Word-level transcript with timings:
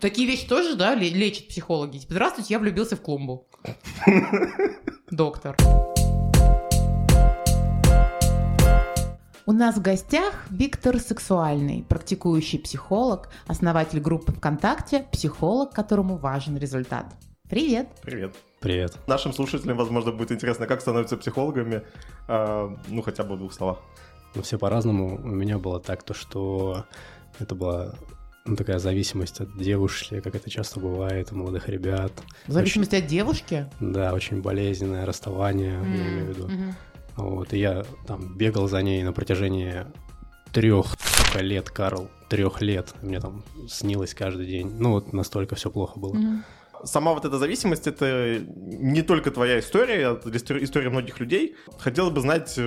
Такие 0.00 0.28
вещи 0.28 0.46
тоже, 0.46 0.76
да, 0.76 0.94
лечат 0.94 1.48
психологи. 1.48 1.98
Типа, 1.98 2.12
здравствуйте, 2.12 2.54
я 2.54 2.58
влюбился 2.58 2.96
в 2.96 3.00
клумбу. 3.00 3.46
Доктор. 5.10 5.56
У 9.46 9.52
нас 9.52 9.76
в 9.76 9.82
гостях 9.82 10.34
Виктор 10.50 10.98
Сексуальный, 10.98 11.84
практикующий 11.88 12.58
психолог, 12.58 13.28
основатель 13.46 14.00
группы 14.00 14.32
ВКонтакте, 14.32 15.06
психолог, 15.12 15.72
которому 15.72 16.16
важен 16.16 16.58
результат. 16.58 17.06
Привет! 17.48 17.88
Привет! 18.02 18.34
Привет! 18.60 18.98
Нашим 19.06 19.32
слушателям, 19.32 19.76
возможно, 19.76 20.10
будет 20.10 20.32
интересно, 20.32 20.66
как 20.66 20.80
становятся 20.80 21.16
психологами, 21.16 21.82
э, 22.26 22.76
ну, 22.88 23.02
хотя 23.02 23.22
бы 23.22 23.36
в 23.36 23.38
двух 23.38 23.52
словах. 23.52 23.78
Ну, 24.34 24.42
все 24.42 24.58
по-разному. 24.58 25.14
У 25.14 25.28
меня 25.28 25.58
было 25.58 25.78
так, 25.78 26.02
то, 26.02 26.12
что 26.12 26.84
это 27.38 27.54
была 27.54 27.94
ну, 28.46 28.56
такая 28.56 28.78
зависимость 28.78 29.40
от 29.40 29.56
девушки, 29.56 30.20
как 30.20 30.34
это 30.34 30.50
часто 30.50 30.80
бывает 30.80 31.32
у 31.32 31.36
молодых 31.36 31.68
ребят. 31.68 32.12
Зависимость 32.46 32.92
очень, 32.92 33.04
от 33.04 33.10
девушки? 33.10 33.66
Да, 33.80 34.12
очень 34.12 34.40
болезненное 34.40 35.06
расставание, 35.06 35.80
mm, 35.80 35.96
я 35.96 36.08
имею 36.08 36.26
в 36.26 36.28
виду. 36.28 36.48
Mm-hmm. 36.48 36.72
Вот, 37.16 37.52
и 37.52 37.58
я 37.58 37.84
там 38.06 38.36
бегал 38.36 38.68
за 38.68 38.82
ней 38.82 39.02
на 39.02 39.12
протяжении 39.12 39.86
трех 40.52 40.96
лет, 41.34 41.70
Карл, 41.70 42.10
трех 42.28 42.60
лет. 42.60 42.94
Мне 43.02 43.20
там 43.20 43.44
снилось 43.68 44.14
каждый 44.14 44.46
день. 44.46 44.70
Ну, 44.78 44.92
вот 44.92 45.12
настолько 45.12 45.54
все 45.54 45.70
плохо 45.70 45.98
было. 45.98 46.14
Mm-hmm 46.14 46.42
сама 46.84 47.12
вот 47.14 47.24
эта 47.24 47.38
зависимость, 47.38 47.86
это 47.86 48.38
не 48.38 49.02
только 49.02 49.30
твоя 49.30 49.58
история, 49.58 50.08
а 50.08 50.20
история 50.24 50.90
многих 50.90 51.20
людей. 51.20 51.56
Хотела 51.78 52.10
бы 52.10 52.20
знать, 52.20 52.58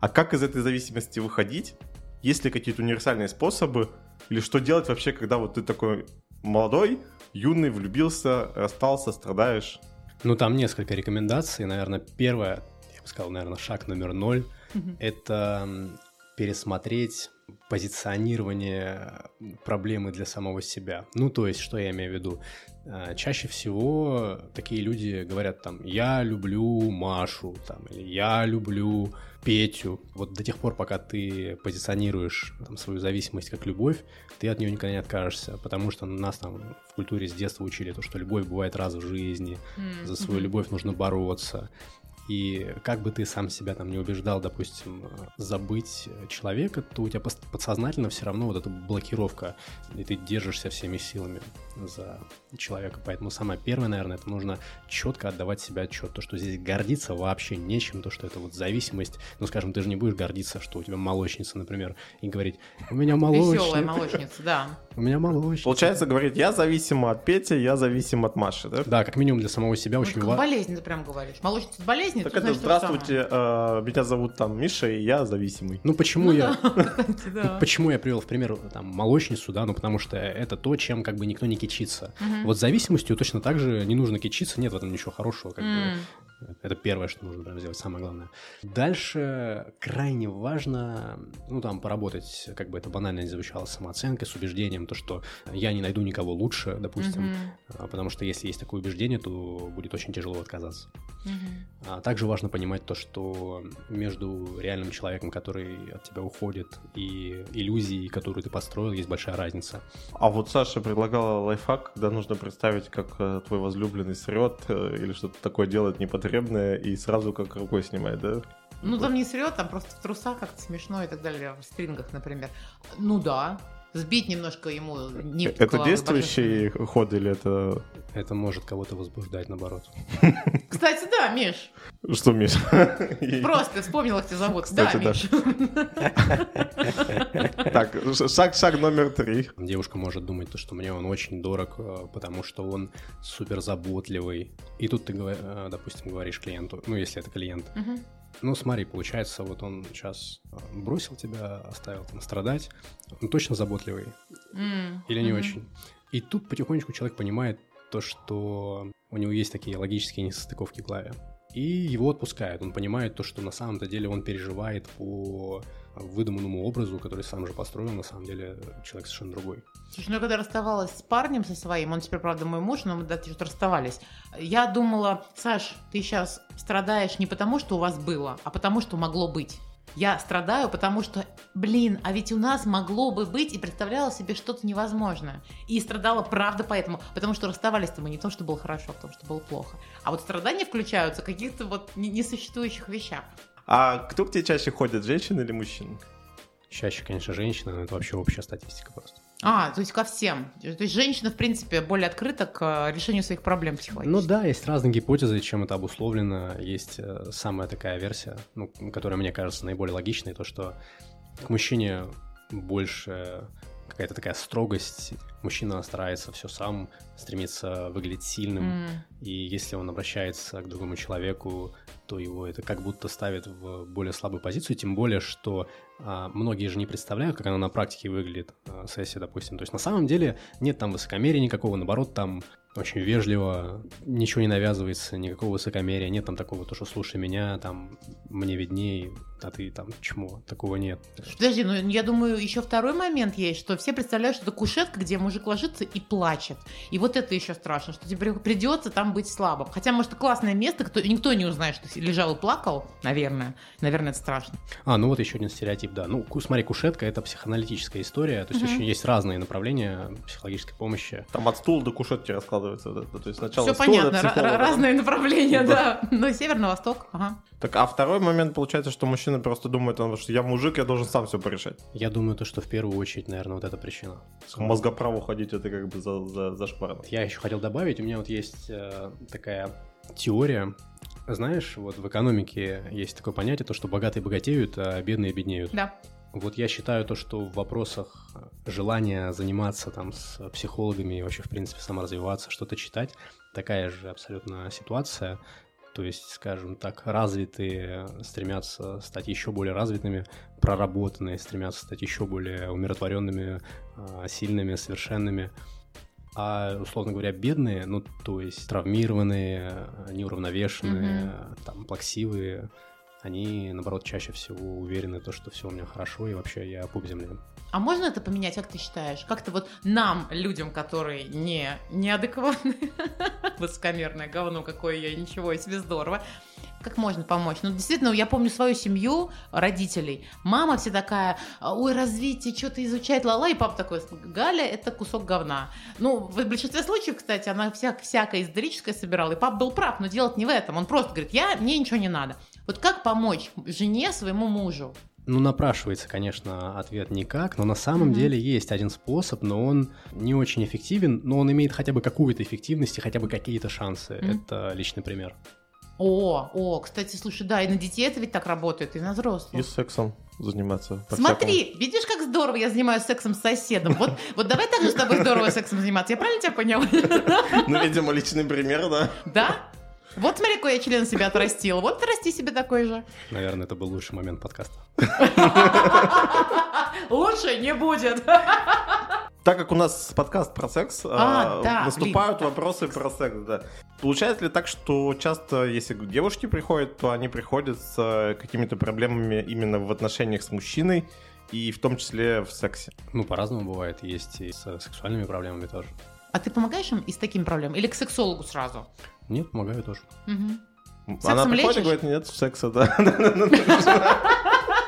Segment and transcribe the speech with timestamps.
[0.00, 1.74] а как из этой зависимости выходить?
[2.22, 3.90] Есть ли какие-то универсальные способы?
[4.28, 6.06] Или что делать вообще, когда вот ты такой
[6.42, 7.00] молодой,
[7.32, 9.80] юный, влюбился, расстался, страдаешь?
[10.22, 11.66] Ну, там несколько рекомендаций.
[11.66, 12.62] Наверное, первое,
[12.94, 15.90] я бы сказал, наверное, шаг номер ноль mm-hmm.— это
[16.36, 17.30] пересмотреть
[17.68, 19.12] позиционирование
[19.64, 21.06] проблемы для самого себя.
[21.14, 22.40] Ну, то есть, что я имею в виду?
[22.84, 29.12] А, чаще всего такие люди говорят там «я люблю Машу», там, или «я люблю
[29.44, 30.00] Петю».
[30.14, 34.02] Вот до тех пор, пока ты позиционируешь там, свою зависимость как любовь,
[34.38, 37.92] ты от нее никогда не откажешься, потому что нас там в культуре с детства учили
[37.92, 40.06] то, что любовь бывает раз в жизни, mm-hmm.
[40.06, 41.70] за свою любовь нужно бороться.
[42.28, 45.04] И как бы ты сам себя там не убеждал, допустим,
[45.36, 49.56] забыть человека, то у тебя подсознательно все равно вот эта блокировка,
[49.94, 51.40] и ты держишься всеми силами
[51.76, 52.20] за
[52.56, 53.00] человека.
[53.04, 56.12] Поэтому самое первое, наверное, это нужно четко отдавать себе отчет.
[56.12, 59.18] То, что здесь гордиться вообще нечем, то, что это вот зависимость.
[59.40, 62.56] Ну, скажем, ты же не будешь гордиться, что у тебя молочница, например, и говорить,
[62.90, 63.54] у меня молочница.
[63.54, 64.78] Веселая молочница, да.
[64.96, 65.64] У меня молочница.
[65.64, 68.84] Получается, говорит, я зависим от Пети, я зависим от Маши, да?
[68.84, 70.36] Да, как минимум для самого себя очень важно.
[70.36, 71.36] болезнь ты прям говоришь.
[71.42, 75.80] Молочница болезнь, Так это, значит, здравствуйте, э, меня зовут там Миша, и я зависимый.
[75.84, 76.56] Ну, почему ну, я...
[77.32, 81.02] Да, Почему я привел в пример там молочницу, да, ну, потому что это то, чем
[81.02, 82.14] как бы никто не кичится.
[82.20, 82.46] Угу.
[82.46, 85.52] Вот зависимостью точно так же не нужно кичиться, нет в этом ничего хорошего.
[85.52, 85.98] Как бы.
[86.62, 88.30] Это первое, что нужно прям сделать, самое главное.
[88.62, 94.86] Дальше крайне важно, ну, там, поработать, как бы это банально не звучало, самооценкой, с убеждением,
[94.86, 95.22] то, что
[95.52, 97.32] я не найду никого лучше, допустим,
[97.68, 97.88] mm-hmm.
[97.88, 100.88] потому что если есть такое убеждение, то будет очень тяжело отказаться.
[101.24, 101.86] Mm-hmm.
[101.88, 108.08] А также важно понимать то, что между реальным человеком, который от тебя уходит, и иллюзией,
[108.08, 109.80] которую ты построил, есть большая разница.
[110.12, 115.12] А вот Саша предлагала лайфхак, когда нужно представить, как э, твой возлюбленный срет э, или
[115.12, 118.42] что-то такое делает непотребное потребное и сразу как рукой снимает, да?
[118.82, 122.12] Ну, там не срет, там просто в трусах как-то смешно и так далее, в стрингах,
[122.12, 122.48] например.
[122.98, 123.60] Ну да,
[123.94, 127.82] сбить немножко ему не Это действующий ход или это...
[128.14, 129.84] Это может кого-то возбуждать, наоборот.
[130.68, 131.70] Кстати, да, Миш.
[132.12, 132.52] Что, Миш?
[133.42, 134.64] Просто вспомнил, как тебя зовут.
[134.64, 135.28] Кстати, да, Миш.
[137.72, 137.96] Так,
[138.28, 139.48] шаг, шаг номер три.
[139.56, 142.90] Девушка может думать, то, что мне он очень дорог, э, потому что он
[143.22, 144.52] супер заботливый.
[144.78, 147.64] И тут ты, э, допустим, говоришь клиенту, ну, если это клиент,
[148.40, 152.70] ну, смотри, получается, вот он сейчас а, бросил тебя, оставил там страдать.
[153.20, 154.06] Он точно заботливый
[154.54, 155.00] mm.
[155.08, 155.38] или не mm-hmm.
[155.38, 155.68] очень.
[156.12, 157.60] И тут потихонечку человек понимает
[157.90, 161.12] то, что у него есть такие логические несостыковки в главе.
[161.54, 162.62] И его отпускают.
[162.62, 165.62] Он понимает то, что на самом-то деле он переживает по
[165.94, 169.62] выдуманному образу, который сам же построил, на самом деле человек совершенно другой.
[169.90, 172.96] Слушай, ну я когда расставалась с парнем со своим, он теперь, правда, мой муж, но
[172.96, 174.00] мы да, что-то расставались,
[174.38, 178.96] я думала, Саш, ты сейчас страдаешь не потому, что у вас было, а потому, что
[178.96, 179.60] могло быть.
[179.94, 184.34] Я страдаю, потому что, блин, а ведь у нас могло бы быть и представляла себе
[184.34, 185.42] что-то невозможное.
[185.68, 189.12] И страдала правда поэтому, потому что расставались-то мы не то, что было хорошо, а потому
[189.12, 189.76] что было плохо.
[190.02, 193.24] А вот страдания включаются в каких-то вот несуществующих вещах.
[193.66, 195.98] А кто к тебе чаще ходит, женщины или мужчины?
[196.70, 199.21] Чаще, конечно, женщины, но это вообще общая статистика просто.
[199.44, 200.52] А, то есть ко всем.
[200.60, 204.22] То есть женщина, в принципе, более открыта к э, решению своих проблем психологических.
[204.22, 206.54] Ну да, есть разные гипотезы, чем это обусловлено.
[206.60, 210.74] Есть э, самая такая версия, ну, которая мне кажется наиболее логичной, то, что
[211.44, 212.04] к мужчине
[212.52, 213.48] больше
[213.88, 215.14] какая-то такая строгость.
[215.42, 218.64] Мужчина старается все сам, стремится выглядеть сильным.
[218.64, 218.88] Mm.
[219.22, 221.74] И если он обращается к другому человеку,
[222.06, 224.76] то его это как будто ставит в более слабую позицию.
[224.76, 225.68] Тем более, что
[225.98, 229.58] а, многие же не представляют, как она на практике выглядит, а, сессия, допустим.
[229.58, 232.42] То есть на самом деле нет там высокомерия никакого, наоборот, там
[232.74, 237.98] очень вежливо, ничего не навязывается, никакого высокомерия, нет там такого, то, что слушай меня, там,
[238.30, 239.12] мне виднее,
[239.44, 241.00] а ты там чмо, такого нет.
[241.36, 245.18] Подожди, ну я думаю, еще второй момент есть, что все представляют, что это кушетка, где
[245.18, 246.58] мужик ложится и плачет.
[246.90, 249.68] И вот это еще страшно, что тебе придется там быть слабым.
[249.70, 253.54] Хотя, может, это классное место, кто, никто не узнает, что лежал и плакал, наверное.
[253.80, 254.58] Наверное, это страшно.
[254.84, 256.06] А, ну вот еще один стереотип, да.
[256.06, 261.24] Ну, смотри, кушетка— это психоаналитическая история, то есть очень есть разные направления психологической помощи.
[261.32, 262.90] Там от стула до кушетки раскладывается.
[262.92, 263.02] Да?
[263.02, 264.22] То есть сначала Все понятно,
[264.58, 266.00] разные направления, да.
[266.10, 267.38] Ну, север на восток, ага.
[267.60, 271.26] Так, а второй момент получается, что мужчина просто думает, что я мужик, я должен сам
[271.26, 271.80] все порешать.
[271.94, 274.22] Я думаю, то, что в первую очередь, наверное, вот эта причина.
[274.56, 276.68] Мозгоправу ходить, это как бы за, за, за
[277.10, 279.70] Я еще хотел добавить, у меня вот есть э, такая
[280.16, 280.74] теория,
[281.26, 285.70] знаешь, вот в экономике есть такое понятие, то, что богатые богатеют, а бедные беднеют.
[285.72, 285.94] Да.
[286.32, 288.26] Вот я считаю то, что в вопросах
[288.66, 293.14] желания заниматься там с психологами и вообще, в принципе, саморазвиваться, что-то читать,
[293.54, 295.38] такая же абсолютно ситуация.
[295.94, 300.24] То есть, скажем так, развитые стремятся стать еще более развитыми,
[300.60, 303.60] проработанные стремятся стать еще более умиротворенными,
[303.96, 305.50] а, сильными, совершенными.
[306.34, 311.64] А, условно говоря, бедные, ну, то есть травмированные, неуравновешенные, mm-hmm.
[311.66, 312.70] там, плаксивые,
[313.22, 316.86] они, наоборот, чаще всего уверены в том, что все у меня хорошо, и вообще я
[316.86, 317.28] пуп земли.
[317.70, 319.24] А можно это поменять, как ты считаешь?
[319.24, 322.76] Как-то вот нам, людям, которые не неадекватны,
[323.58, 326.22] высокомерное говно какое я, ничего себе здорово,
[326.82, 327.58] как можно помочь?
[327.62, 330.26] Ну, действительно, я помню свою семью, родителей.
[330.42, 335.70] Мама вся такая, ой, развитие, что-то изучает, ла-ла, и папа такой, Галя, это кусок говна.
[335.98, 340.08] Ну, в большинстве случаев, кстати, она вся, всякое историческое собирала, и папа был прав, но
[340.08, 340.76] делать не в этом.
[340.76, 342.36] Он просто говорит, я, мне ничего не надо.
[342.66, 344.94] Вот как помочь жене своему мужу?
[345.26, 348.14] Ну, напрашивается, конечно, ответ никак, но на самом mm-hmm.
[348.14, 352.42] деле есть один способ, но он не очень эффективен, но он имеет хотя бы какую-то
[352.42, 354.14] эффективность и хотя бы какие-то шансы.
[354.14, 354.40] Mm-hmm.
[354.44, 355.36] Это личный пример.
[355.98, 359.54] О, о, кстати, слушай, да, и на детей это ведь так работает, и на взрослых.
[359.54, 361.06] И с сексом заниматься.
[361.10, 361.80] Смотри, всякому.
[361.80, 363.94] видишь, как здорово я занимаюсь сексом с соседом.
[363.94, 366.14] Вот, вот давай также с тобой здорово сексом заниматься.
[366.14, 366.86] Я правильно тебя поняла?
[367.68, 369.10] Ну, видимо, личный пример, да.
[369.26, 369.56] Да?
[370.16, 371.80] Вот смотри, какой я член себя отрастил.
[371.80, 373.04] Вот расти себе такой же.
[373.30, 374.74] Наверное, это был лучший момент подкаста.
[377.10, 378.24] Лучше не будет.
[379.44, 381.08] Так как у нас подкаст про секс, а,
[381.58, 382.50] а, да, наступают блин.
[382.50, 383.36] вопросы про секс.
[383.44, 383.64] Да.
[384.00, 389.80] Получается ли так, что часто, если девушки приходят, то они приходят с какими-то проблемами именно
[389.80, 391.08] в отношениях с мужчиной,
[391.50, 392.92] и в том числе в сексе?
[393.12, 393.98] Ну, по-разному бывает.
[394.02, 395.88] Есть и с сексуальными проблемами тоже.
[396.32, 397.78] А ты помогаешь им и с такими проблемами?
[397.78, 398.86] Или к сексологу сразу?
[399.28, 400.00] Нет, помогаю тоже.
[400.26, 401.18] Угу.
[401.24, 402.94] Она приходит и говорит, нет секса, да.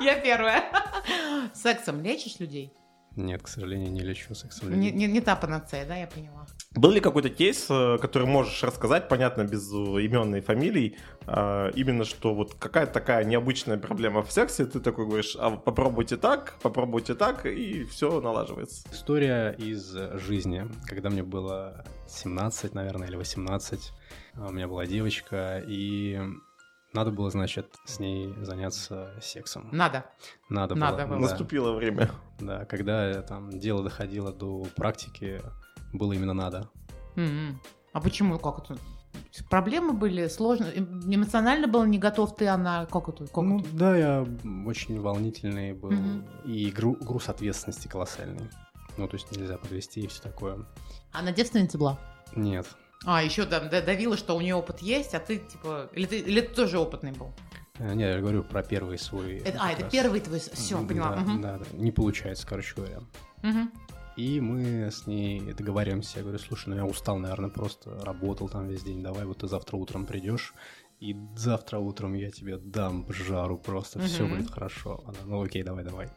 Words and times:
Я 0.01 0.21
первая. 0.21 0.65
Сексом 1.55 2.03
лечишь 2.03 2.39
людей? 2.39 2.73
Нет, 3.17 3.43
к 3.43 3.49
сожалению, 3.49 3.93
не 3.93 4.01
лечу 4.01 4.35
сексом. 4.35 4.79
Не, 4.79 4.91
не, 4.91 5.07
не 5.07 5.21
та 5.21 5.37
панацея, 5.37 5.87
да, 5.87 5.97
я 5.97 6.07
поняла. 6.07 6.47
Был 6.75 6.91
ли 6.91 7.01
какой-то 7.01 7.31
кейс, 7.31 7.67
э, 7.71 7.99
который 8.01 8.27
можешь 8.27 8.63
рассказать, 8.65 9.09
понятно, 9.09 9.45
без 9.45 9.71
имен 9.71 10.35
и 10.35 10.41
фамилий, 10.41 10.97
а, 11.27 11.69
именно 11.69 12.05
что 12.05 12.35
вот 12.35 12.55
какая-то 12.55 12.93
такая 12.93 13.25
необычная 13.25 13.79
проблема 13.79 14.23
в 14.23 14.33
сексе, 14.33 14.67
ты 14.67 14.81
такой 14.81 15.07
говоришь, 15.07 15.37
а 15.39 15.51
попробуйте 15.51 16.17
так, 16.17 16.55
попробуйте 16.63 17.15
так, 17.15 17.47
и 17.47 17.85
все 17.85 18.21
налаживается. 18.21 18.89
История 18.93 19.53
из 19.53 19.95
жизни, 20.15 20.69
когда 20.87 21.11
мне 21.11 21.23
было 21.23 21.85
17, 22.09 22.75
наверное, 22.75 23.09
или 23.09 23.17
18, 23.17 23.93
а, 24.35 24.49
у 24.49 24.53
меня 24.53 24.67
была 24.67 24.87
девочка, 24.87 25.63
и 25.65 26.21
надо 26.95 27.11
было, 27.11 27.31
значит, 27.31 27.75
с 27.85 27.99
ней 27.99 28.33
заняться 28.43 29.13
сексом. 29.21 29.69
Надо. 29.73 30.07
Надо, 30.49 30.75
Надо 30.75 31.07
было. 31.07 31.17
было. 31.17 31.29
Наступило 31.29 31.73
время. 31.73 32.11
Да, 32.41 32.65
когда 32.65 33.23
там 33.23 33.51
дело 33.51 33.83
доходило 33.83 34.33
до 34.33 34.65
практики, 34.77 35.41
было 35.93 36.13
именно 36.13 36.35
надо. 36.35 36.69
Mm-hmm. 37.17 37.55
А 37.93 38.01
почему? 38.01 38.39
Как 38.39 38.59
это? 38.59 38.77
Проблемы 39.49 39.93
были 39.93 40.27
сложно, 40.29 40.65
эмоционально 40.65 41.69
был 41.69 41.85
не 41.85 41.99
готов 41.99 42.35
ты, 42.35 42.49
она 42.49 42.87
как 42.87 43.09
это? 43.09 43.27
Как 43.27 43.45
ну 43.45 43.61
это? 43.61 43.69
да, 43.73 43.97
я 43.97 44.27
очень 44.67 45.01
волнительный 45.01 45.73
был 45.73 45.93
mm-hmm. 45.93 46.47
и 46.47 46.71
гру- 46.71 46.97
груз 47.01 47.29
ответственности 47.29 47.87
колоссальный. 47.89 48.51
Ну 48.97 49.09
то 49.09 49.17
есть 49.17 49.31
нельзя 49.37 49.57
подвести 49.57 50.01
и 50.01 50.07
все 50.07 50.23
такое. 50.23 50.67
Она 51.13 51.33
девственница 51.33 51.79
была? 51.79 51.99
Нет. 52.35 52.67
А, 53.05 53.23
еще 53.23 53.45
да, 53.45 53.61
давила, 53.61 54.17
что 54.17 54.37
у 54.37 54.41
нее 54.41 54.55
опыт 54.55 54.81
есть, 54.81 55.15
а 55.15 55.21
ты, 55.21 55.39
типа, 55.39 55.91
или 55.93 56.07
ты, 56.07 56.19
или 56.21 56.41
ты 56.41 56.55
тоже 56.55 56.79
опытный 56.79 57.13
был? 57.13 57.33
Э, 57.79 57.95
нет, 57.95 58.15
я 58.15 58.21
говорю 58.21 58.43
про 58.43 58.63
первый 58.63 58.99
свой. 58.99 59.39
Это, 59.39 59.59
а, 59.61 59.73
это 59.73 59.83
раз. 59.83 59.93
первый 59.93 60.21
твой, 60.21 60.39
все, 60.39 60.79
да, 60.81 60.87
поняла. 60.87 61.17
Да, 61.17 61.23
угу. 61.23 61.43
да, 61.43 61.59
да, 61.59 61.65
не 61.73 61.91
получается, 61.91 62.47
короче 62.47 62.75
говоря. 62.75 63.01
Угу. 63.43 63.71
И 64.17 64.41
мы 64.41 64.91
с 64.93 65.07
ней 65.07 65.41
договариваемся, 65.55 66.19
я 66.19 66.23
говорю, 66.23 66.39
слушай, 66.39 66.69
ну 66.69 66.77
я 66.77 66.85
устал, 66.85 67.19
наверное, 67.19 67.51
просто 67.51 67.99
работал 68.05 68.49
там 68.49 68.69
весь 68.69 68.85
день, 68.85 69.03
давай 69.03 69.25
вот 69.25 69.39
ты 69.39 69.49
завтра 69.49 69.77
утром 69.77 70.07
придешь, 70.07 70.55
и 71.01 71.17
завтра 71.37 71.79
утром 71.79 72.15
я 72.15 72.31
тебе 72.31 72.57
дам 72.59 73.07
жару 73.13 73.59
просто, 73.59 73.99
угу. 73.99 74.07
все 74.07 74.27
будет 74.27 74.51
хорошо. 74.51 75.03
Она, 75.07 75.19
ну 75.27 75.43
окей, 75.43 75.65
давай, 75.65 75.85
давай. 75.85 76.09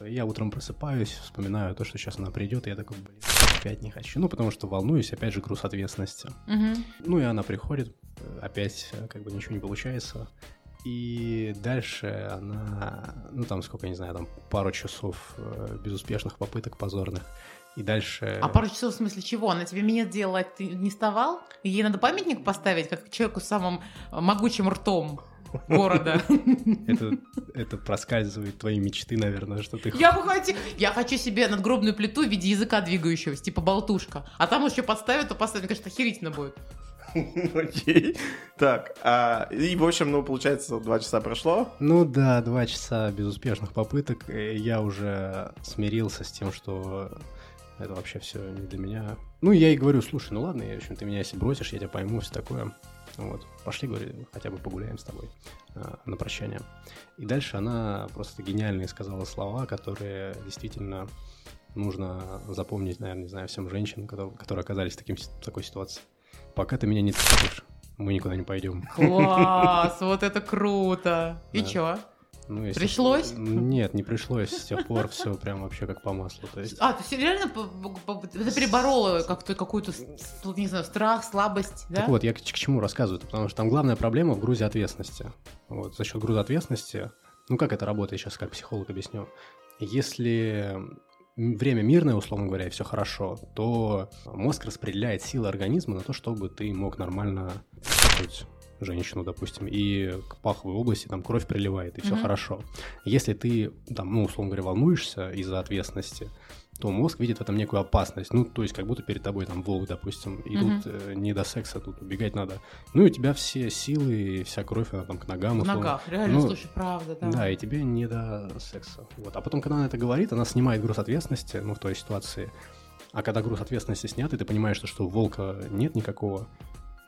Я 0.00 0.24
утром 0.26 0.50
просыпаюсь, 0.50 1.10
вспоминаю 1.10 1.74
то, 1.74 1.84
что 1.84 1.98
сейчас 1.98 2.18
она 2.18 2.30
придет, 2.30 2.66
и 2.66 2.70
я 2.70 2.76
такой, 2.76 2.96
блин, 2.96 3.18
опять 3.60 3.82
не 3.82 3.90
хочу. 3.90 4.18
Ну, 4.20 4.28
потому 4.28 4.50
что 4.50 4.66
волнуюсь, 4.66 5.12
опять 5.12 5.32
же, 5.32 5.40
груз 5.40 5.64
ответственности. 5.64 6.28
Угу. 6.46 6.82
Ну, 7.06 7.20
и 7.20 7.22
она 7.22 7.42
приходит, 7.42 7.94
опять 8.40 8.92
как 9.08 9.22
бы 9.22 9.30
ничего 9.30 9.54
не 9.54 9.60
получается. 9.60 10.28
И 10.84 11.54
дальше 11.62 12.28
она, 12.32 13.14
ну 13.30 13.44
там 13.44 13.62
сколько, 13.62 13.88
не 13.88 13.94
знаю, 13.94 14.14
там 14.14 14.28
пару 14.50 14.72
часов 14.72 15.34
э, 15.36 15.78
безуспешных 15.84 16.38
попыток 16.38 16.76
позорных. 16.76 17.22
И 17.76 17.82
дальше... 17.82 18.38
А 18.42 18.48
пару 18.48 18.68
часов 18.68 18.92
в 18.92 18.96
смысле 18.96 19.22
чего? 19.22 19.50
Она 19.50 19.64
тебе 19.64 19.82
минет 19.82 20.10
делала, 20.10 20.42
ты 20.42 20.66
не 20.66 20.90
вставал? 20.90 21.40
Ей 21.62 21.82
надо 21.82 21.98
памятник 21.98 22.44
поставить, 22.44 22.88
как 22.88 23.10
человеку 23.10 23.40
с 23.40 23.44
самым 23.44 23.80
могучим 24.10 24.68
ртом 24.68 25.20
города. 25.68 26.22
Это, 26.86 27.12
это 27.54 27.76
проскальзывает 27.76 28.58
твои 28.58 28.78
мечты, 28.78 29.16
наверное, 29.16 29.62
что 29.62 29.76
ты... 29.76 29.92
Я 29.98 30.12
бы 30.12 30.22
хотел... 30.22 30.56
Я 30.76 30.92
хочу 30.92 31.16
себе 31.16 31.48
надгробную 31.48 31.94
плиту 31.94 32.24
в 32.26 32.28
виде 32.28 32.48
языка 32.48 32.80
двигающегося, 32.80 33.42
типа 33.42 33.60
болтушка. 33.60 34.24
А 34.38 34.46
там 34.46 34.64
еще 34.64 34.82
подставят, 34.82 35.28
то 35.28 35.34
поставят, 35.34 35.62
мне 35.62 35.68
кажется, 35.68 35.88
охерительно 35.88 36.30
будет. 36.30 36.56
Окей. 37.54 38.16
Так, 38.56 38.96
а, 39.02 39.48
и, 39.50 39.76
в 39.76 39.84
общем, 39.84 40.10
ну, 40.10 40.22
получается, 40.22 40.78
два 40.80 40.98
часа 40.98 41.20
прошло? 41.20 41.72
Ну 41.78 42.04
да, 42.04 42.40
два 42.42 42.66
часа 42.66 43.10
безуспешных 43.10 43.72
попыток. 43.72 44.24
Я 44.28 44.80
уже 44.80 45.52
смирился 45.62 46.24
с 46.24 46.32
тем, 46.32 46.52
что 46.52 47.10
это 47.78 47.94
вообще 47.94 48.18
все 48.18 48.38
не 48.50 48.66
для 48.66 48.78
меня. 48.78 49.16
Ну, 49.40 49.52
я 49.52 49.70
и 49.70 49.76
говорю, 49.76 50.02
слушай, 50.02 50.32
ну 50.32 50.42
ладно, 50.42 50.62
я, 50.62 50.74
в 50.74 50.76
общем, 50.78 50.96
ты 50.96 51.04
меня 51.04 51.18
если 51.18 51.36
бросишь, 51.36 51.72
я 51.72 51.78
тебя 51.78 51.88
пойму, 51.88 52.20
все 52.20 52.32
такое. 52.32 52.72
Вот, 53.16 53.46
пошли, 53.64 53.88
говорю, 53.88 54.26
хотя 54.32 54.50
бы 54.50 54.56
погуляем 54.56 54.98
с 54.98 55.04
тобой 55.04 55.28
а, 55.74 55.98
на 56.06 56.16
прощание. 56.16 56.60
И 57.18 57.26
дальше 57.26 57.56
она 57.56 58.08
просто 58.14 58.42
гениальные 58.42 58.88
сказала 58.88 59.24
слова, 59.24 59.66
которые 59.66 60.34
действительно 60.44 61.06
нужно 61.74 62.40
запомнить, 62.48 63.00
наверное, 63.00 63.22
не 63.24 63.28
знаю, 63.28 63.48
всем 63.48 63.68
женщинам, 63.68 64.06
которые, 64.06 64.34
которые 64.34 64.62
оказались 64.62 64.94
в, 64.94 64.96
таким, 64.96 65.16
в 65.16 65.44
такой 65.44 65.62
ситуации. 65.62 66.02
Пока 66.54 66.76
ты 66.76 66.86
меня 66.86 67.02
не 67.02 67.12
цепишь, 67.12 67.64
мы 67.98 68.14
никуда 68.14 68.36
не 68.36 68.42
пойдем. 68.42 68.82
Класс, 68.94 69.96
вот 70.00 70.22
это 70.22 70.40
круто. 70.40 71.42
И 71.52 71.62
чё? 71.62 71.98
Ну, 72.48 72.64
если- 72.64 72.80
Пришлось? 72.80 73.32
Нет, 73.36 73.94
не 73.94 74.02
пришлось. 74.02 74.50
С 74.50 74.64
тех 74.64 74.86
пор 74.86 75.08
все 75.08 75.34
прям 75.34 75.62
вообще 75.62 75.86
как 75.86 76.02
по 76.02 76.12
маслу. 76.12 76.48
То 76.52 76.60
есть, 76.60 76.76
А, 76.80 76.92
ты 76.92 77.16
реально 77.16 77.44
это 77.44 78.54
переборола 78.54 79.22
как-то 79.22 79.54
какую-то, 79.54 79.92
не 80.56 80.66
знаю, 80.66 80.84
страх, 80.84 81.24
слабость, 81.24 81.86
да? 81.88 81.96
Так 82.02 82.08
вот, 82.08 82.24
я 82.24 82.32
к, 82.32 82.38
к 82.38 82.42
чему 82.42 82.80
рассказываю, 82.80 83.20
потому 83.20 83.48
что 83.48 83.56
там 83.58 83.68
главная 83.68 83.96
проблема 83.96 84.34
в 84.34 84.40
грузе 84.40 84.64
ответственности. 84.64 85.32
Вот, 85.68 85.96
за 85.96 86.04
счет 86.04 86.20
груза 86.20 86.40
ответственности, 86.40 87.10
ну 87.48 87.56
как 87.56 87.72
это 87.72 87.86
работает, 87.86 88.20
сейчас 88.20 88.36
как 88.36 88.50
психолог 88.50 88.90
объясню. 88.90 89.28
Если 89.78 90.76
время 91.36 91.82
мирное, 91.82 92.14
условно 92.14 92.46
говоря, 92.46 92.66
и 92.66 92.70
все 92.70 92.84
хорошо, 92.84 93.38
то 93.56 94.10
мозг 94.26 94.64
распределяет 94.64 95.22
силы 95.22 95.48
организма 95.48 95.94
на 95.96 96.00
то, 96.02 96.12
чтобы 96.12 96.48
ты 96.48 96.72
мог 96.74 96.98
нормально 96.98 97.52
женщину, 98.84 99.24
допустим, 99.24 99.66
и 99.66 100.20
к 100.28 100.36
паховой 100.38 100.76
области 100.76 101.08
там 101.08 101.22
кровь 101.22 101.46
приливает, 101.46 101.98
и 101.98 102.00
все 102.00 102.12
Мгм. 102.14 102.22
хорошо. 102.22 102.60
Если 103.04 103.32
ты, 103.34 103.72
там, 103.94 104.12
ну, 104.14 104.24
условно 104.24 104.50
говоря, 104.50 104.62
волнуешься 104.64 105.30
из-за 105.30 105.60
ответственности, 105.60 106.28
то 106.80 106.90
мозг 106.90 107.20
видит 107.20 107.38
в 107.38 107.40
этом 107.42 107.56
некую 107.56 107.80
опасность. 107.80 108.32
Ну, 108.32 108.44
то 108.44 108.62
есть, 108.62 108.74
как 108.74 108.86
будто 108.86 109.02
перед 109.04 109.22
тобой 109.22 109.46
там 109.46 109.62
волк, 109.62 109.86
допустим, 109.86 110.40
и 110.40 110.56
Мгм. 110.56 110.82
тут 110.82 110.92
э, 110.92 111.14
не 111.14 111.32
до 111.32 111.44
секса, 111.44 111.78
тут 111.78 112.00
убегать 112.02 112.34
надо. 112.34 112.54
Ну, 112.92 113.02
и 113.02 113.06
у 113.06 113.08
тебя 113.08 113.34
все 113.34 113.70
силы 113.70 114.12
и 114.14 114.42
вся 114.42 114.64
кровь, 114.64 114.88
она 114.92 115.04
там 115.04 115.16
к 115.18 115.28
ногам. 115.28 115.58
В 115.58 115.62
условно. 115.62 115.80
ногах, 115.80 116.08
реально, 116.08 116.34
Ну, 116.40 116.46
слушай, 116.48 116.68
правда, 116.74 117.16
да. 117.20 117.30
Да, 117.30 117.50
и 117.50 117.56
тебе 117.56 117.84
не 117.84 118.08
до 118.08 118.50
секса. 118.58 119.06
Вот. 119.18 119.36
А 119.36 119.40
потом, 119.40 119.60
когда 119.60 119.76
она 119.76 119.86
это 119.86 119.96
говорит, 119.96 120.32
она 120.32 120.44
снимает 120.44 120.82
груз 120.82 120.98
ответственности, 120.98 121.58
ну, 121.58 121.74
в 121.74 121.78
той 121.78 121.94
ситуации. 121.94 122.50
А 123.12 123.22
когда 123.22 123.42
груз 123.42 123.60
ответственности 123.60 124.06
снят, 124.08 124.32
и 124.32 124.36
ты 124.36 124.44
понимаешь, 124.44 124.78
что, 124.78 124.86
что 124.88 125.06
волка 125.06 125.62
нет 125.70 125.94
никакого, 125.94 126.48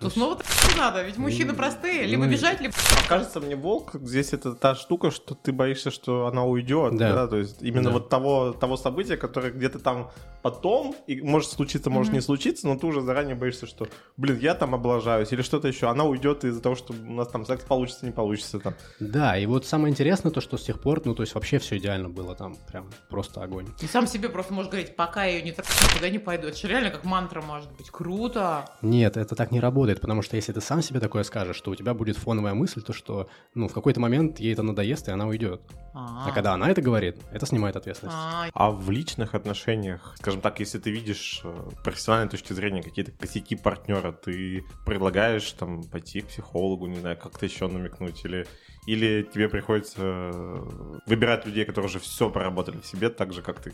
То 0.04 0.10
снова 0.10 0.36
так 0.36 0.46
надо, 0.76 1.02
ведь 1.02 1.16
мужчины 1.16 1.52
Ну, 1.52 1.56
простые, 1.56 2.04
либо 2.04 2.26
ну, 2.26 2.30
бежать, 2.30 2.60
либо... 2.60 2.74
А 2.74 3.08
кажется 3.08 3.40
мне, 3.40 3.56
волк, 3.56 3.92
здесь 3.94 4.34
это 4.34 4.54
та 4.54 4.74
штука, 4.74 5.10
что 5.10 5.34
ты 5.34 5.50
боишься, 5.50 5.90
что 5.90 6.26
она 6.26 6.44
уйдет. 6.44 6.96
Да. 6.98 7.26
То 7.26 7.38
есть 7.38 7.62
именно 7.62 7.90
вот 7.90 8.10
того, 8.10 8.52
того 8.52 8.76
события, 8.76 9.16
которое 9.16 9.50
где-то 9.50 9.78
там 9.78 10.10
потом, 10.54 10.94
и 11.06 11.22
может 11.22 11.50
случиться, 11.50 11.88
может 11.88 12.10
Мгм. 12.10 12.16
не 12.18 12.20
случиться, 12.20 12.68
но 12.68 12.76
ты 12.76 12.86
уже 12.86 13.00
заранее 13.00 13.34
боишься, 13.34 13.66
что, 13.66 13.88
блин, 14.18 14.38
я 14.38 14.54
там 14.54 14.74
облажаюсь, 14.74 15.32
или 15.32 15.40
что-то 15.40 15.68
еще. 15.68 15.88
Она 15.88 16.04
уйдет 16.04 16.44
из-за 16.44 16.60
того, 16.60 16.74
что 16.76 16.92
у 16.92 17.12
нас 17.14 17.28
там 17.28 17.46
секс 17.46 17.64
получится, 17.64 18.04
не 18.04 18.12
получится. 18.12 18.60
Там. 18.60 18.74
Да, 19.00 19.38
и 19.38 19.46
вот 19.46 19.64
самое 19.64 19.90
интересное 19.90 20.30
то, 20.30 20.42
что 20.42 20.58
с 20.58 20.62
тех 20.64 20.80
пор, 20.82 21.00
ну, 21.06 21.14
то 21.14 21.22
есть 21.22 21.34
вообще 21.34 21.58
все 21.58 21.78
идеально 21.78 22.10
было 22.10 22.34
там, 22.34 22.56
прям 22.68 22.90
просто 23.08 23.42
огонь. 23.42 23.68
И 23.80 23.86
сам 23.86 24.06
себе 24.06 24.28
просто 24.28 24.52
можешь 24.52 24.70
говорить, 24.70 24.94
пока 24.96 25.24
я 25.24 25.38
ее 25.38 25.42
не 25.42 25.52
трогаю, 25.52 25.74
никуда 25.90 26.10
не 26.10 26.18
пойду. 26.18 26.48
Это 26.48 26.58
же 26.58 26.68
реально 26.68 26.90
как 26.90 27.04
мантра 27.04 27.40
может 27.40 27.72
быть. 27.72 27.88
Круто. 27.90 28.68
Нет, 28.82 29.16
это 29.16 29.34
так 29.34 29.50
не 29.50 29.60
работает, 29.60 30.02
потому 30.02 30.20
что 30.20 30.36
если 30.36 30.52
ты 30.52 30.60
сам 30.60 30.82
себе 30.82 31.00
такое 31.00 31.22
скажешь, 31.24 31.58
то 31.62 31.70
у 31.70 31.74
тебя 31.74 31.94
будет 31.94 32.18
фоновая 32.18 32.52
мысль, 32.52 32.82
то 32.82 32.92
что, 32.92 33.28
ну, 33.54 33.66
в 33.66 33.72
какой-то 33.72 33.98
момент 33.98 34.40
ей 34.40 34.52
это 34.52 34.62
надоест, 34.62 35.08
и 35.08 35.10
она 35.10 35.26
уйдет. 35.26 35.62
А, 35.94 36.30
когда 36.34 36.52
она 36.52 36.68
это 36.70 36.82
говорит, 36.82 37.16
это 37.32 37.46
снимает 37.46 37.76
ответственность. 37.76 38.16
А, 38.20 38.48
А 38.52 38.70
в 38.70 38.90
личных 38.90 39.34
отношениях, 39.34 40.14
скажем 40.18 40.33
так, 40.40 40.60
если 40.60 40.78
ты 40.78 40.90
видишь 40.90 41.40
э, 41.44 41.68
профессиональной 41.82 42.30
точки 42.30 42.52
зрения 42.52 42.82
какие-то 42.82 43.12
косяки 43.12 43.56
партнера, 43.56 44.12
ты 44.12 44.64
предлагаешь 44.86 45.50
там 45.52 45.82
пойти 45.82 46.20
к 46.20 46.28
психологу, 46.28 46.86
не 46.86 47.00
знаю, 47.00 47.16
как-то 47.16 47.44
еще 47.46 47.68
намекнуть, 47.68 48.24
или, 48.24 48.46
или 48.86 49.22
тебе 49.22 49.48
приходится 49.48 50.02
э, 50.02 50.98
выбирать 51.06 51.46
людей, 51.46 51.64
которые 51.64 51.88
уже 51.88 51.98
все 51.98 52.30
проработали 52.30 52.78
в 52.80 52.86
себе, 52.86 53.10
так 53.10 53.32
же, 53.32 53.42
как 53.42 53.60
ты. 53.60 53.72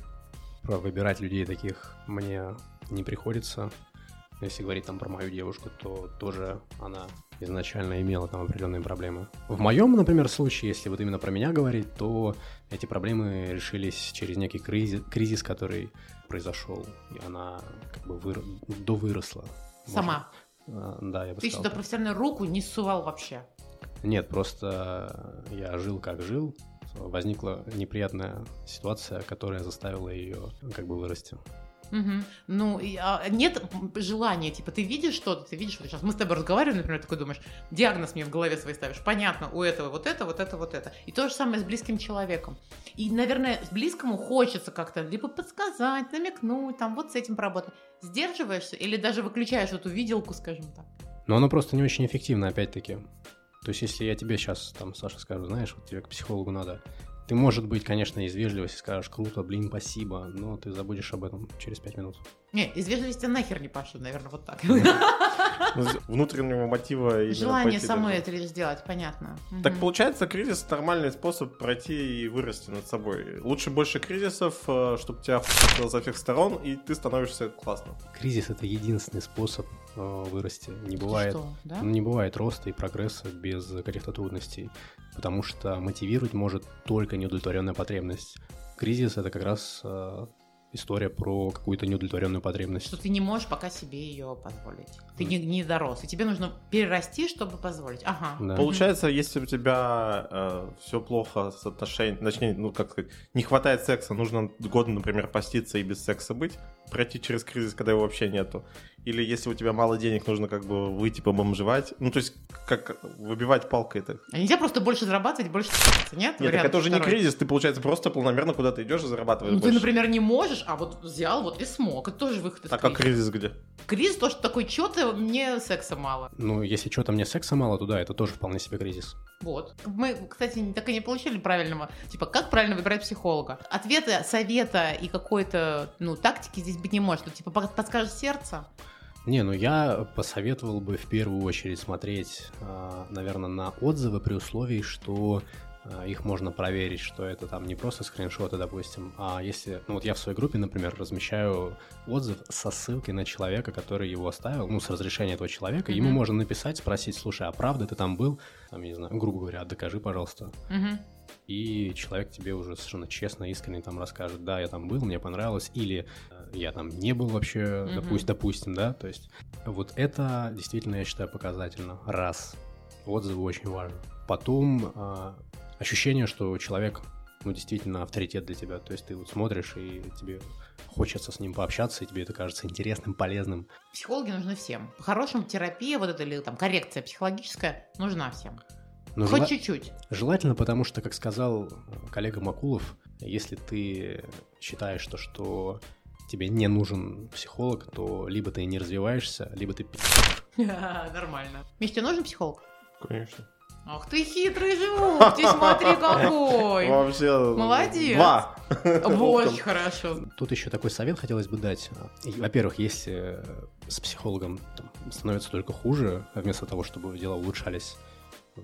Про 0.63 0.79
выбирать 0.79 1.21
людей 1.21 1.45
таких 1.45 1.97
мне 2.07 2.57
не 2.91 3.05
приходится. 3.05 3.71
Если 4.41 4.63
говорить 4.63 4.87
там 4.87 4.99
про 4.99 5.09
мою 5.09 5.31
девушку, 5.31 5.71
то 5.81 6.09
тоже 6.19 6.61
она 6.81 7.07
изначально 7.41 8.01
имела 8.01 8.29
там 8.29 8.43
определенные 8.43 8.83
проблемы. 8.83 9.29
В 9.49 9.59
моем, 9.59 9.93
например, 9.97 10.29
случае, 10.29 10.69
если 10.69 10.89
вот 10.89 11.01
именно 11.01 11.19
про 11.19 11.31
меня 11.31 11.53
говорить, 11.53 11.93
то 11.95 12.37
эти 12.71 12.87
проблемы 12.87 13.47
решились 13.51 14.13
через 14.13 14.37
некий 14.37 14.59
кризис, 14.59 15.03
кризис 15.11 15.43
который 15.43 15.91
произошел, 16.29 16.87
и 17.11 17.27
она 17.27 17.61
как 17.93 18.07
бы 18.07 18.19
выр... 18.19 18.43
довыросла. 18.69 19.45
Сама. 19.87 20.29
Может, 20.67 20.85
а, 20.85 20.99
Да, 21.01 21.27
я 21.27 21.35
бы 21.35 21.41
Ты 21.41 21.49
сказал. 21.49 21.65
сюда 21.65 21.75
профессиональную 21.75 22.17
руку 22.17 22.45
не 22.45 22.63
сувал 22.63 23.03
вообще. 23.03 23.45
Нет, 24.03 24.29
просто 24.29 25.43
я 25.51 25.77
жил 25.79 25.99
как 25.99 26.21
жил, 26.23 26.55
возникла 26.95 27.65
неприятная 27.75 28.45
ситуация, 28.67 29.21
которая 29.23 29.63
заставила 29.63 30.09
ее 30.09 30.51
как 30.75 30.87
бы 30.87 30.99
вырасти. 30.99 31.37
Мгм. 31.91 32.25
Ну, 32.47 32.79
и, 32.79 32.97
а, 32.97 33.29
нет 33.29 33.63
желания, 33.97 34.51
типа, 34.51 34.71
ты 34.71 34.83
видишь 34.83 35.15
что-то, 35.15 35.49
ты 35.49 35.57
видишь, 35.57 35.79
вот 35.81 35.89
сейчас 35.89 36.03
мы 36.03 36.13
с 36.13 36.17
тобой 36.17 36.37
разговариваем, 36.37 36.79
например, 36.79 37.01
такой 37.01 37.19
думаешь, 37.19 37.41
диагноз 37.71 38.15
мне 38.15 38.25
в 38.25 38.31
голове 38.31 38.57
свой 38.57 38.75
ставишь, 38.75 39.03
понятно, 39.05 39.51
у 39.53 39.63
этого 39.63 39.89
вот 39.91 40.07
это, 40.07 40.25
вот 40.25 40.41
это, 40.41 40.57
вот 40.57 40.75
это. 40.75 40.93
И 41.07 41.13
то 41.13 41.29
же 41.29 41.35
самое 41.35 41.61
с 41.61 41.65
близким 41.65 41.99
человеком. 41.99 42.59
И, 42.97 43.11
наверное, 43.11 43.61
с 43.65 43.73
близкому 43.73 44.17
хочется 44.17 44.71
как-то 44.71 45.03
либо 45.03 45.29
подсказать, 45.29 46.13
намекнуть, 46.13 46.79
там, 46.79 46.95
вот 46.95 47.13
с 47.13 47.15
этим 47.17 47.37
поработать. 47.37 47.75
Сдерживаешься 48.03 48.77
или 48.77 48.97
даже 48.97 49.23
выключаешь 49.23 49.73
эту 49.73 49.89
виделку, 49.89 50.35
скажем 50.35 50.73
так. 50.73 50.87
Но 51.27 51.37
оно 51.37 51.49
просто 51.49 51.77
не 51.77 51.83
очень 51.83 52.07
эффективно, 52.07 52.49
опять-таки. 52.49 52.99
То 53.63 53.69
есть, 53.69 53.83
если 53.83 54.05
я 54.05 54.15
тебе 54.15 54.39
сейчас, 54.39 54.73
там, 54.79 54.95
Саша, 54.95 55.19
скажу, 55.19 55.45
знаешь, 55.45 55.75
вот 55.77 55.87
тебе 55.87 56.01
к 56.01 56.09
психологу 56.09 56.51
надо, 56.51 56.83
ты, 57.31 57.37
может 57.37 57.69
быть, 57.69 57.85
конечно, 57.85 58.27
из 58.27 58.35
вежливости 58.35 58.79
скажешь, 58.79 59.09
круто, 59.09 59.45
блин, 59.45 59.69
спасибо, 59.69 60.25
но 60.35 60.57
ты 60.57 60.73
забудешь 60.73 61.13
об 61.13 61.23
этом 61.23 61.49
через 61.61 61.79
пять 61.79 61.97
минут. 61.97 62.17
Не, 62.53 62.69
из 62.73 62.89
вежливости 62.89 63.27
нахер 63.27 63.61
не 63.63 63.69
пошлю, 63.69 64.01
наверное, 64.01 64.31
вот 64.31 64.45
так. 64.45 64.61
Ну, 65.77 65.85
Внутреннего 66.09 66.67
мотива 66.67 67.25
Желание 67.33 67.79
самой 67.79 68.17
это 68.17 68.37
сделать, 68.47 68.83
понятно. 68.85 69.39
Так 69.63 69.77
получается, 69.79 70.27
кризис 70.27 70.67
нормальный 70.69 71.13
способ 71.13 71.59
пройти 71.59 72.23
и 72.23 72.29
вырасти 72.29 72.71
над 72.71 72.87
собой. 72.87 73.39
Лучше 73.41 73.71
больше 73.71 74.01
кризисов, 74.01 74.55
чтобы 74.63 75.23
тебя 75.23 75.43
со 75.89 76.01
всех 76.01 76.17
сторон, 76.17 76.57
и 76.65 76.77
ты 76.77 76.95
становишься 76.95 77.51
классным. 77.51 77.95
Кризис— 78.19 78.47
это 78.51 78.67
единственный 78.67 79.21
способ 79.21 79.67
э, 79.97 80.01
вырасти. 80.01 80.71
Не 80.87 80.97
бывает 80.97 81.35
что, 81.35 81.55
да? 81.65 81.79
Ну, 81.83 81.91
Не 81.91 82.01
бывает 82.01 82.37
роста 82.37 82.71
и 82.71 82.73
прогресса 82.73 83.29
без 83.29 83.67
каких-то 83.85 84.13
трудностей, 84.13 84.71
потому 85.15 85.43
что 85.43 85.77
мотивировать 85.77 86.33
может 86.33 86.65
только 86.85 87.17
неудовлетворенная 87.17 87.75
потребность. 87.75 88.39
Кризис 88.77 89.19
это 89.19 89.31
как 89.31 89.43
раз 89.43 89.83
э, 89.85 90.27
история 90.73 91.09
про 91.09 91.51
какую-то 91.51 91.87
неудовлетворенную 91.87 92.41
потребность. 92.41 92.87
Что 92.87 92.97
ты 92.97 93.09
не 93.09 93.21
можешь 93.21 93.49
пока 93.49 93.71
себе 93.71 93.99
ее 93.99 94.37
позволить. 94.43 94.89
Ты 95.17 95.25
не, 95.25 95.39
не 95.39 95.65
дорос. 95.65 96.05
И 96.05 96.07
тебе 96.07 96.25
нужно 96.25 96.53
перерасти, 96.71 97.29
чтобы 97.29 97.57
позволить. 97.57 98.03
Ага. 98.05 98.37
Да. 98.41 98.57
Получается, 98.57 99.09
если 99.09 99.41
у 99.41 99.47
тебя 99.47 100.69
все 100.81 101.01
плохо 101.01 101.51
с 101.51 101.67
отношениями, 101.67 102.25
точнее, 102.25 102.55
ну 102.55 102.73
как 102.73 102.91
сказать, 102.93 103.11
не 103.35 103.43
хватает 103.43 103.83
секса, 103.83 104.15
нужно 104.15 104.51
год, 104.59 104.87
например, 104.87 105.27
поститься 105.27 105.79
и 105.79 105.83
без 105.83 106.05
секса 106.05 106.35
быть, 106.35 106.59
пройти 106.91 107.21
через 107.21 107.45
кризис, 107.45 107.75
когда 107.75 107.93
его 107.93 108.03
вообще 108.03 108.29
нету. 108.29 108.65
Или 109.07 109.23
если 109.25 109.49
у 109.49 109.55
тебя 109.55 109.73
мало 109.73 109.97
денег, 109.97 110.27
нужно 110.27 110.47
как 110.47 110.67
бы 110.67 110.91
выйти 110.91 111.21
побомжевать. 111.23 111.95
Ну, 112.01 112.11
то 112.11 112.19
есть, 112.19 112.35
как 112.67 112.97
выбивать 113.19 113.69
палкой 113.71 114.03
это. 114.03 114.19
А 114.31 114.39
нельзя 114.39 114.59
просто 114.59 114.81
больше 114.83 115.07
зарабатывать, 115.07 115.51
больше 115.51 115.71
нет? 116.13 116.39
Нет, 116.39 116.53
так 116.53 116.65
это 116.67 116.77
уже 116.79 116.91
не 116.91 116.97
второй? 116.97 117.15
кризис, 117.15 117.35
ты, 117.35 117.47
получается, 117.47 117.81
просто 117.81 118.11
планомерно 118.11 118.53
куда-то 118.53 118.83
идешь 118.83 119.03
и 119.03 119.07
зарабатываешь 119.07 119.55
Ну, 119.55 119.61
ты, 119.61 119.67
больше. 119.69 119.79
например, 119.79 120.07
не 120.09 120.21
можешь, 120.21 120.65
а 120.67 120.77
вот 120.77 121.03
взял 121.03 121.43
вот 121.43 121.61
и 121.63 121.65
смог. 121.65 122.09
Это 122.09 122.17
тоже 122.19 122.41
выход 122.41 122.65
из 122.67 122.71
Так 122.71 122.85
а 122.85 122.91
кризиса. 122.91 123.03
кризис 123.03 123.31
где? 123.31 123.53
Кризис 123.87 124.17
то, 124.17 124.29
что 124.29 124.43
такой, 124.43 124.69
что-то 124.69 125.13
мне 125.13 125.59
секса 125.61 125.97
мало. 125.97 126.31
Ну, 126.37 126.61
если 126.63 126.91
что-то 126.91 127.13
мне 127.13 127.25
секса 127.25 127.57
мало, 127.57 127.79
то 127.79 127.87
да, 127.87 128.01
это 128.01 128.13
тоже 128.13 128.35
вполне 128.35 128.59
себе 128.59 128.77
кризис. 128.77 129.17
Вот. 129.41 129.75
Мы, 129.87 130.15
кстати, 130.29 130.73
так 130.75 130.87
и 130.91 130.93
не 130.93 131.01
получили 131.01 131.39
правильного. 131.39 131.89
Типа, 132.11 132.27
как 132.27 132.51
правильно 132.51 132.77
выбирать 132.77 133.01
психолога? 133.01 133.59
Ответа, 133.71 134.23
совета 134.29 134.91
и 134.93 135.09
какой-то, 135.09 135.95
ну, 135.99 136.17
тактики 136.17 136.61
здесь 136.61 136.77
быть 136.77 136.93
не 136.93 137.01
может. 137.01 137.25
Тут, 137.25 137.35
типа, 137.35 137.51
под- 137.51 137.75
подскажет 137.75 138.13
сердце. 138.13 138.67
Не, 139.31 139.45
ну 139.45 139.53
я 139.53 140.09
посоветовал 140.17 140.81
бы 140.81 140.97
в 140.97 141.07
первую 141.07 141.45
очередь 141.45 141.79
смотреть, 141.79 142.51
наверное, 143.11 143.49
на 143.49 143.69
отзывы 143.81 144.19
при 144.19 144.35
условии, 144.35 144.83
что 144.83 145.45
а, 145.85 146.05
их 146.05 146.25
можно 146.25 146.51
проверить, 146.51 146.99
что 146.99 147.25
это 147.25 147.47
там 147.47 147.65
не 147.65 147.77
просто 147.77 148.03
скриншоты, 148.03 148.57
допустим, 148.57 149.13
а 149.19 149.41
если, 149.41 149.83
ну 149.87 149.95
вот 149.95 150.05
я 150.05 150.15
в 150.15 150.19
своей 150.19 150.37
группе, 150.37 150.59
например, 150.59 150.97
размещаю 150.99 151.77
отзыв 152.09 152.39
со 152.49 152.73
ссылкой 152.73 153.15
на 153.15 153.25
человека, 153.25 153.71
который 153.71 154.11
его 154.11 154.27
оставил, 154.27 154.67
ну, 154.67 154.81
с 154.81 154.91
разрешения 154.91 155.35
этого 155.35 155.49
человека, 155.49 155.93
ему 155.93 156.09
Мгм. 156.09 156.17
можно 156.17 156.35
написать, 156.35 156.79
спросить, 156.79 157.17
слушай, 157.17 157.47
а 157.47 157.53
правда 157.53 157.87
ты 157.87 157.95
там 157.95 158.17
был? 158.17 158.41
Там, 158.71 158.83
не 158.83 158.95
знаю, 158.95 159.17
грубо 159.17 159.39
говоря, 159.39 159.61
«А 159.61 159.65
докажи, 159.65 160.01
пожалуйста. 160.01 160.51
Мгм. 160.69 160.99
И 161.47 161.93
человек 161.95 162.31
тебе 162.31 162.55
уже 162.55 162.77
совершенно 162.77 163.07
честно, 163.07 163.51
искренне 163.51 163.83
там 163.83 163.99
расскажет, 163.99 164.45
да, 164.45 164.61
я 164.61 164.69
там 164.69 164.89
был, 164.89 165.05
мне 165.05 165.19
понравилось, 165.19 165.71
или 165.75 166.07
э, 166.31 166.51
я 166.55 166.73
там 166.73 166.89
не 166.89 167.13
был 167.13 167.27
вообще, 167.27 167.61
mm-hmm. 167.61 167.95
допустим, 167.95 168.27
допустим, 168.27 168.75
да, 168.75 168.93
то 168.93 169.09
есть 169.09 169.31
вот 169.67 169.93
это 169.97 170.53
действительно, 170.55 170.97
я 170.97 171.05
считаю, 171.05 171.29
показательно. 171.29 171.99
Раз. 172.07 172.55
Отзывы 173.07 173.43
очень 173.43 173.69
важны. 173.69 173.99
Потом 174.29 174.93
э, 174.95 175.35
ощущение, 175.79 176.27
что 176.27 176.57
человек, 176.59 177.01
ну, 177.45 177.53
действительно 177.53 178.03
авторитет 178.03 178.45
для 178.45 178.55
тебя, 178.55 178.79
то 178.79 178.93
есть 178.93 179.07
ты 179.07 179.17
вот 179.17 179.29
смотришь, 179.29 179.75
и 179.77 180.03
тебе 180.21 180.41
хочется 180.87 181.33
с 181.33 181.41
ним 181.41 181.55
пообщаться, 181.55 182.05
и 182.05 182.07
тебе 182.07 182.23
это 182.23 182.33
кажется 182.33 182.67
интересным, 182.67 183.15
полезным. 183.15 183.67
Психологи 183.93 184.31
нужны 184.31 184.55
всем. 184.55 184.93
По-хорошему, 184.99 185.45
терапия 185.45 185.99
вот 185.99 186.11
эта 186.11 186.23
или 186.23 186.39
там 186.41 186.57
коррекция 186.57 187.03
психологическая 187.03 187.89
нужна 187.99 188.31
всем. 188.31 188.61
Но 189.17 189.27
Хоть 189.27 189.39
жела- 189.41 189.47
чуть-чуть. 189.49 189.93
Желательно, 190.11 190.55
потому 190.55 190.85
что, 190.85 191.01
как 191.01 191.15
сказал 191.15 191.69
коллега 192.11 192.41
Макулов, 192.41 192.97
если 193.21 193.57
ты 193.57 194.25
считаешь, 194.61 195.01
что, 195.01 195.17
что 195.17 195.81
тебе 196.31 196.49
не 196.49 196.69
нужен 196.69 197.29
психолог, 197.29 197.91
то 197.91 198.29
либо 198.29 198.51
ты 198.51 198.65
не 198.65 198.79
развиваешься, 198.79 199.51
либо 199.55 199.73
ты. 199.75 199.87
Нормально. 200.57 201.65
Миш, 201.81 201.91
тебе 201.91 202.03
нужен 202.03 202.25
психолог? 202.25 202.63
Конечно. 203.07 203.47
Ах 203.87 204.09
ты 204.09 204.23
хитрый 204.25 204.77
жук, 204.77 205.35
ты 205.37 205.43
смотри 205.49 205.97
какой. 206.01 206.89
Вообще... 206.89 207.55
Молодец. 207.57 208.17
Два. 208.17 208.55
Очень 209.05 209.59
хорошо. 209.59 210.21
Тут 210.37 210.51
еще 210.53 210.71
такой 210.71 210.91
совет 210.91 211.19
хотелось 211.19 211.49
бы 211.49 211.57
дать. 211.57 211.91
Во-первых, 212.25 212.79
если 212.79 213.43
с 213.89 213.99
психологом 213.99 214.61
там, 214.77 214.91
становится 215.11 215.51
только 215.51 215.73
хуже, 215.73 216.25
вместо 216.35 216.67
того, 216.67 216.85
чтобы 216.85 217.19
дела 217.19 217.35
улучшались, 217.35 217.97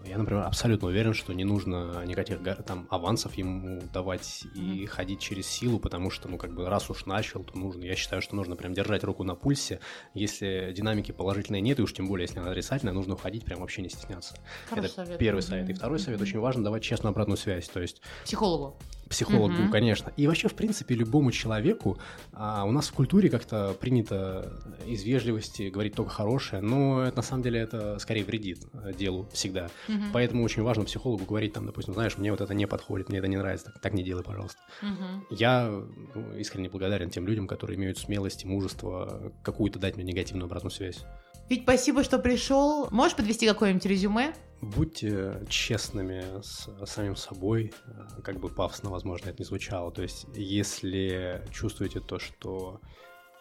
я, 0.05 0.19
например, 0.19 0.45
абсолютно 0.45 0.89
уверен, 0.89 1.15
что 1.15 1.33
не 1.33 1.45
нужно 1.45 2.05
никаких 2.05 2.39
там 2.67 2.87
авансов 2.91 3.35
ему 3.35 3.81
давать 3.93 4.45
и 4.55 4.61
Мгм. 4.83 4.87
ходить 4.89 5.21
через 5.21 5.47
силу, 5.47 5.79
потому 5.79 6.11
что, 6.11 6.29
ну, 6.29 6.39
как 6.39 6.55
бы, 6.55 6.69
раз 6.69 6.91
уж 6.91 7.07
начал, 7.07 7.45
то 7.45 7.57
нужно, 7.59 7.85
я 7.85 7.95
считаю, 7.97 8.21
что 8.23 8.37
нужно 8.37 8.57
прям 8.57 8.75
держать 8.75 9.05
руку 9.05 9.23
на 9.25 9.35
пульсе. 9.35 9.81
Если 10.15 10.73
динамики 10.77 11.13
положительной 11.13 11.61
нет, 11.61 11.79
и 11.79 11.83
уж 11.83 11.93
тем 11.93 12.09
более, 12.09 12.27
если 12.27 12.39
она 12.41 12.51
отрицательная, 12.51 12.93
нужно 12.95 13.15
уходить, 13.15 13.45
прям 13.45 13.61
вообще 13.61 13.83
не 13.83 13.89
стесняться. 13.89 14.37
Хороший 14.69 14.87
Это 14.87 14.95
совет. 14.95 15.19
первый 15.19 15.43
совет. 15.43 15.69
И 15.71 15.73
второй 15.73 15.99
совет, 15.99 16.21
очень 16.21 16.41
важно 16.41 16.65
давать 16.65 16.83
честную 16.83 17.11
обратную 17.13 17.37
связь, 17.39 17.69
то 17.69 17.81
есть 17.81 18.03
Психологу. 18.25 18.77
Психологу, 19.09 19.55
Мгм. 19.55 19.69
конечно. 19.71 20.13
И 20.17 20.27
вообще, 20.27 20.49
в 20.49 20.55
принципе, 20.55 20.95
любому 20.95 21.31
человеку, 21.31 21.99
а, 22.33 22.65
у 22.65 22.73
нас 22.73 22.89
в 22.89 22.93
культуре 22.93 23.29
как-то 23.31 23.75
принято 23.81 24.53
из 24.87 25.05
вежливости 25.05 25.69
говорить 25.69 25.95
только 25.95 26.11
хорошее, 26.11 26.63
но 26.63 27.03
это, 27.03 27.17
на 27.19 27.23
самом 27.23 27.43
деле 27.43 27.61
это 27.61 27.99
скорее 27.99 28.25
вредит 28.25 28.65
э, 28.73 28.93
делу 28.93 29.29
всегда. 29.33 29.71
Мгм. 29.89 30.13
Поэтому 30.13 30.43
очень 30.45 30.63
важно 30.63 30.85
психологу 30.85 31.25
говорить 31.25 31.53
там, 31.53 31.67
допустим, 31.67 31.95
знаешь, 31.95 32.19
мне 32.19 32.31
вот 32.31 32.41
это 32.41 32.55
не 32.55 32.67
подходит, 32.67 33.09
мне 33.09 33.19
это 33.19 33.29
не 33.29 33.37
нравится, 33.37 33.67
так, 33.67 33.81
так 33.81 33.95
не 33.95 34.03
делай, 34.03 34.23
пожалуйста. 34.23 34.61
Мгм. 34.83 35.27
Я 35.31 35.69
ну, 36.15 36.35
искренне 36.37 36.69
благодарен 36.69 37.11
тем 37.11 37.27
людям, 37.27 37.47
которые 37.47 37.77
имеют 37.77 37.99
смелость 37.99 38.45
и 38.45 38.49
мужество 38.49 39.33
какую-то 39.43 39.79
дать 39.79 39.97
мне 39.97 40.05
негативную 40.05 40.47
обратную 40.47 40.73
связь. 40.73 41.05
Вить, 41.49 41.63
спасибо, 41.63 42.03
что 42.03 42.19
пришел. 42.19 42.89
Можешь 42.91 43.17
подвести 43.17 43.47
какое-нибудь 43.47 43.87
резюме? 43.87 44.35
Будьте 44.61 45.45
честными 45.49 46.43
с 46.43 46.69
самим 46.87 47.15
собой, 47.15 47.73
э, 47.87 48.21
как 48.25 48.41
бы 48.41 48.49
пафосно, 48.49 48.91
возможно, 48.91 49.29
это 49.29 49.39
не 49.39 49.45
звучало. 49.45 49.93
То 49.93 50.03
есть, 50.03 50.27
если 50.35 51.47
чувствуете 51.53 52.01
то, 52.01 52.19
что 52.19 52.81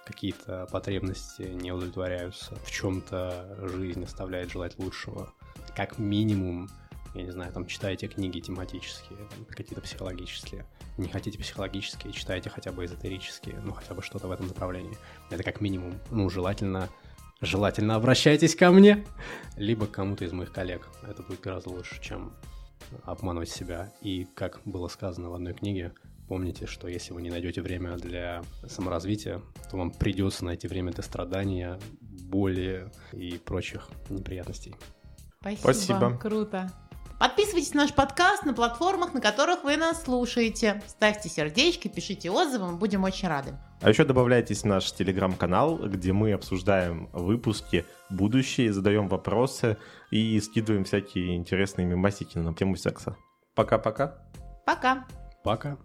какие-то 0.05 0.67
потребности 0.71 1.43
не 1.43 1.71
удовлетворяются, 1.71 2.55
в 2.63 2.69
чем-то 2.69 3.69
жизнь 3.73 4.03
оставляет 4.03 4.51
желать 4.51 4.77
лучшего, 4.77 5.33
как 5.75 5.97
минимум, 5.97 6.69
я 7.15 7.23
не 7.23 7.31
знаю, 7.31 7.51
там 7.53 7.65
читайте 7.65 8.07
книги 8.07 8.39
тематические, 8.39 9.17
какие-то 9.49 9.81
психологические. 9.81 10.67
Не 10.99 11.07
хотите 11.07 11.39
психологические, 11.39 12.13
читайте 12.13 12.51
хотя 12.51 12.71
бы 12.71 12.85
эзотерические, 12.85 13.59
ну 13.63 13.73
хотя 13.73 13.95
бы 13.95 14.03
что-то 14.03 14.27
в 14.27 14.31
этом 14.31 14.47
направлении. 14.47 14.95
Это 15.31 15.41
как 15.41 15.59
минимум. 15.59 15.99
Ну, 16.11 16.29
желательно 16.29 16.89
желательно 17.45 17.95
обращайтесь 17.95 18.55
ко 18.55 18.71
мне, 18.71 19.05
либо 19.57 19.87
к 19.87 19.91
кому-то 19.91 20.25
из 20.25 20.31
моих 20.31 20.51
коллег. 20.51 20.87
Это 21.07 21.23
будет 21.23 21.41
гораздо 21.41 21.69
лучше, 21.69 22.01
чем 22.01 22.33
обманывать 23.03 23.49
себя. 23.49 23.91
И, 24.01 24.27
как 24.35 24.61
было 24.65 24.87
сказано 24.87 25.29
в 25.29 25.33
одной 25.33 25.53
книге, 25.53 25.93
помните, 26.27 26.65
что 26.65 26.87
если 26.87 27.13
вы 27.13 27.21
не 27.21 27.29
найдете 27.29 27.61
время 27.61 27.97
для 27.97 28.43
саморазвития, 28.67 29.41
то 29.69 29.77
вам 29.77 29.91
придется 29.91 30.45
найти 30.45 30.67
время 30.67 30.91
для 30.91 31.03
страдания, 31.03 31.79
боли 32.01 32.91
и 33.13 33.37
прочих 33.37 33.89
неприятностей. 34.09 34.75
Спасибо. 35.39 35.61
Спасибо. 35.61 36.17
Круто. 36.17 36.71
Подписывайтесь 37.19 37.73
на 37.73 37.83
наш 37.83 37.93
подкаст 37.93 38.45
на 38.45 38.53
платформах, 38.53 39.13
на 39.13 39.21
которых 39.21 39.63
вы 39.63 39.77
нас 39.77 40.03
слушаете. 40.03 40.81
Ставьте 40.87 41.29
сердечки, 41.29 41.87
пишите 41.87 42.29
отзывы, 42.29 42.71
мы 42.71 42.77
будем 42.77 43.03
очень 43.03 43.29
рады. 43.29 43.53
А 43.81 43.89
еще 43.89 44.03
добавляйтесь 44.03 44.61
в 44.61 44.65
наш 44.65 44.91
телеграм-канал, 44.91 45.77
где 45.77 46.11
мы 46.11 46.33
обсуждаем 46.33 47.09
выпуски 47.13 47.85
будущие, 48.09 48.73
задаем 48.73 49.07
вопросы 49.07 49.77
и 50.11 50.39
скидываем 50.41 50.83
всякие 50.83 51.35
интересные 51.37 51.85
мемасики 51.85 52.37
на 52.37 52.53
тему 52.53 52.75
секса. 52.75 53.15
Пока-пока. 53.55 54.17
Пока. 54.65 55.05
Пока. 55.43 55.77